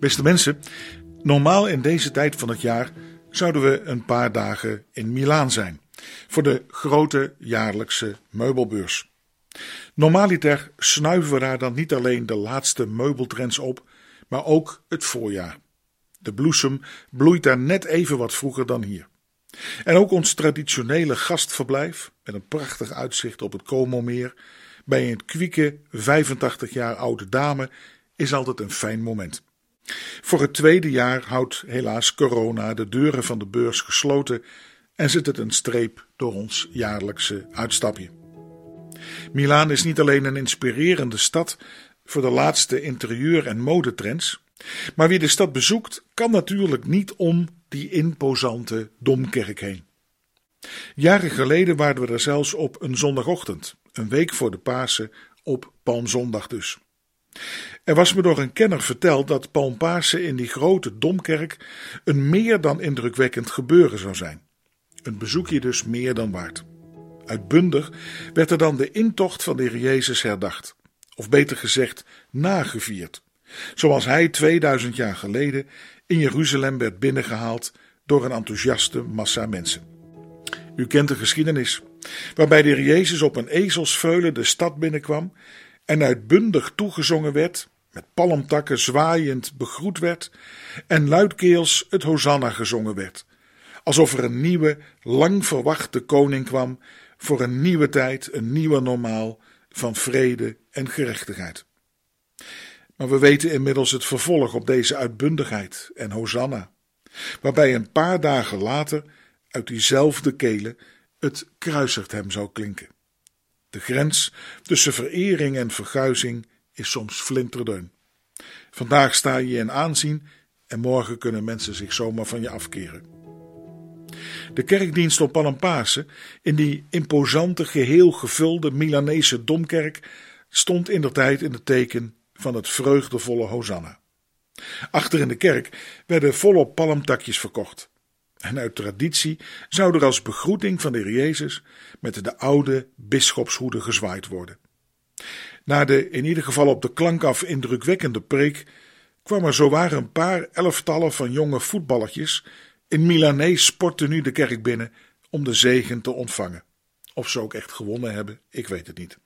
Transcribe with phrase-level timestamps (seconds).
[0.00, 0.58] Beste mensen,
[1.22, 2.92] normaal in deze tijd van het jaar
[3.30, 5.80] zouden we een paar dagen in Milaan zijn
[6.28, 9.10] voor de grote jaarlijkse meubelbeurs.
[9.94, 13.88] Normaliter snuiven we daar dan niet alleen de laatste meubeltrends op,
[14.28, 15.58] maar ook het voorjaar.
[16.18, 19.08] De bloesem bloeit daar net even wat vroeger dan hier.
[19.84, 24.34] En ook ons traditionele gastverblijf, met een prachtig uitzicht op het Como-meer,
[24.84, 27.70] bij een kwieke 85 jaar oude dame,
[28.16, 29.44] is altijd een fijn moment.
[30.20, 34.42] Voor het tweede jaar houdt helaas corona de deuren van de beurs gesloten
[34.94, 38.10] en zet het een streep door ons jaarlijkse uitstapje.
[39.32, 41.58] Milaan is niet alleen een inspirerende stad
[42.04, 44.42] voor de laatste interieur- en modetrends,
[44.94, 49.84] maar wie de stad bezoekt kan natuurlijk niet om die imposante domkerk heen.
[50.94, 55.10] Jaren geleden waren we er zelfs op een zondagochtend, een week voor de Pasen,
[55.42, 56.78] op Palmzondag dus.
[57.84, 61.56] Er was me door een kenner verteld dat Palmpasen in die grote domkerk
[62.04, 64.42] een meer dan indrukwekkend gebeuren zou zijn.
[65.02, 66.64] Een bezoekje dus meer dan waard.
[67.24, 67.92] Uitbundig
[68.32, 70.76] werd er dan de intocht van de Heer Jezus herdacht,
[71.14, 73.22] of beter gezegd nagevierd,
[73.74, 75.66] zoals hij 2000 jaar geleden
[76.06, 77.72] in Jeruzalem werd binnengehaald
[78.06, 79.82] door een enthousiaste massa mensen.
[80.76, 81.82] U kent de geschiedenis,
[82.34, 85.32] waarbij de Heer Jezus op een ezelsveulen de stad binnenkwam
[85.86, 90.30] en uitbundig toegezongen werd, met palmtakken zwaaiend begroet werd
[90.86, 93.26] en luidkeels het Hosanna gezongen werd,
[93.82, 96.78] alsof er een nieuwe, lang verwachte koning kwam
[97.16, 101.66] voor een nieuwe tijd, een nieuwe normaal van vrede en gerechtigheid.
[102.96, 106.70] Maar we weten inmiddels het vervolg op deze uitbundigheid en Hosanna,
[107.40, 109.04] waarbij een paar dagen later
[109.48, 110.76] uit diezelfde kelen
[111.18, 112.95] het kruisigt hem zou klinken.
[113.70, 117.90] De grens tussen verering en verguizing is soms flinterdeun.
[118.70, 120.22] Vandaag sta je in aanzien
[120.66, 123.16] en morgen kunnen mensen zich zomaar van je afkeren.
[124.54, 126.08] De kerkdienst op Palampasen,
[126.42, 130.10] in die imposante, geheel gevulde Milanese domkerk,
[130.48, 134.00] stond in der tijd in het teken van het vreugdevolle Hosanna.
[134.90, 135.68] Achter in de kerk
[136.06, 137.90] werden volop palmtakjes verkocht.
[138.46, 141.62] En uit traditie zou er als begroeting van de Heer Jezus
[142.00, 144.58] met de oude bisschopshoede gezwaaid worden.
[145.64, 148.66] Na de in ieder geval op de klank af indrukwekkende preek
[149.22, 152.44] kwam er zowaar een paar elftallen van jonge voetballertjes
[152.88, 154.92] in Milanees sporttenu de kerk binnen
[155.30, 156.64] om de zegen te ontvangen.
[157.14, 159.18] Of ze ook echt gewonnen hebben, ik weet het niet.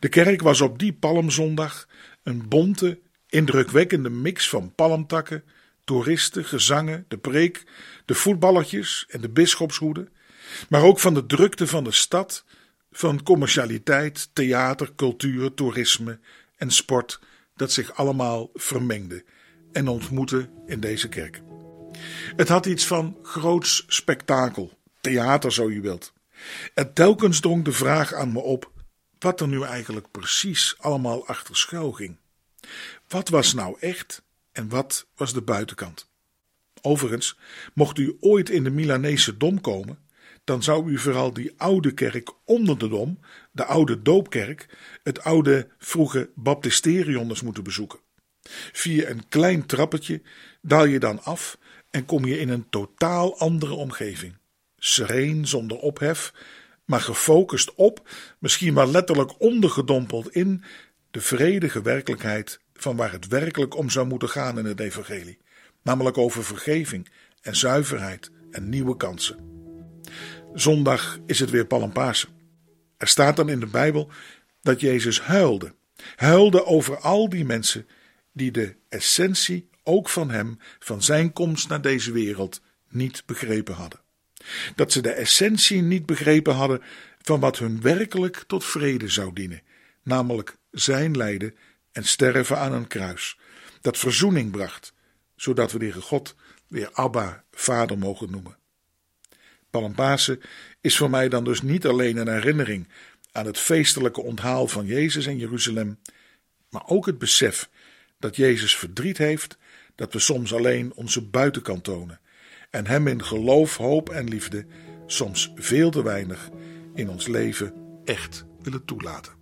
[0.00, 1.88] De kerk was op die palmzondag
[2.22, 2.98] een bonte,
[3.28, 5.44] indrukwekkende mix van palmtakken,
[5.90, 7.64] toeristen, gezangen, de preek,
[8.04, 10.08] de voetballertjes en de bisschopshoede,
[10.68, 12.44] maar ook van de drukte van de stad,
[12.92, 16.18] van commercialiteit, theater, cultuur, toerisme
[16.56, 17.20] en sport,
[17.56, 19.24] dat zich allemaal vermengde
[19.72, 21.42] en ontmoette in deze kerk.
[22.36, 26.12] Het had iets van groots spektakel, theater zo je wilt.
[26.74, 28.70] En telkens drong de vraag aan me op
[29.18, 32.16] wat er nu eigenlijk precies allemaal achter schuil ging.
[33.08, 34.22] Wat was nou echt
[34.52, 36.08] en wat was de buitenkant?
[36.82, 37.38] Overigens,
[37.74, 39.98] mocht u ooit in de Milanese dom komen,
[40.44, 43.18] dan zou u vooral die oude kerk onder de dom,
[43.52, 44.68] de oude doopkerk,
[45.02, 47.98] het oude vroege baptisterium moeten bezoeken.
[48.72, 50.22] Via een klein trappetje
[50.62, 51.58] daal je dan af
[51.90, 54.36] en kom je in een totaal andere omgeving.
[54.78, 56.32] Sereen, zonder ophef,
[56.84, 58.08] maar gefocust op,
[58.38, 60.64] misschien wel letterlijk ondergedompeld in,
[61.10, 65.38] de vredige werkelijkheid van waar het werkelijk om zou moeten gaan in het Evangelie,
[65.82, 67.08] namelijk over vergeving
[67.40, 69.36] en zuiverheid en nieuwe kansen.
[70.54, 72.28] Zondag is het weer Palmpasen.
[72.96, 74.10] Er staat dan in de Bijbel
[74.62, 75.74] dat Jezus huilde.
[76.16, 77.86] Huilde over al die mensen
[78.32, 84.00] die de essentie ook van hem, van zijn komst naar deze wereld, niet begrepen hadden.
[84.74, 86.82] Dat ze de essentie niet begrepen hadden
[87.22, 89.62] van wat hun werkelijk tot vrede zou dienen,
[90.02, 91.54] namelijk zijn lijden
[91.92, 93.38] en sterven aan een kruis,
[93.80, 94.92] dat verzoening bracht,
[95.36, 96.34] zodat we Heer God
[96.66, 98.56] weer Abba, Vader mogen noemen.
[99.70, 100.40] Palmpasen
[100.80, 102.88] is voor mij dan dus niet alleen een herinnering
[103.32, 105.98] aan het feestelijke onthaal van Jezus in Jeruzalem,
[106.68, 107.70] maar ook het besef
[108.18, 109.58] dat Jezus verdriet heeft
[109.94, 112.20] dat we soms alleen onze buitenkant tonen
[112.70, 114.66] en Hem in geloof, hoop en liefde
[115.06, 116.50] soms veel te weinig
[116.94, 119.39] in ons leven echt willen toelaten.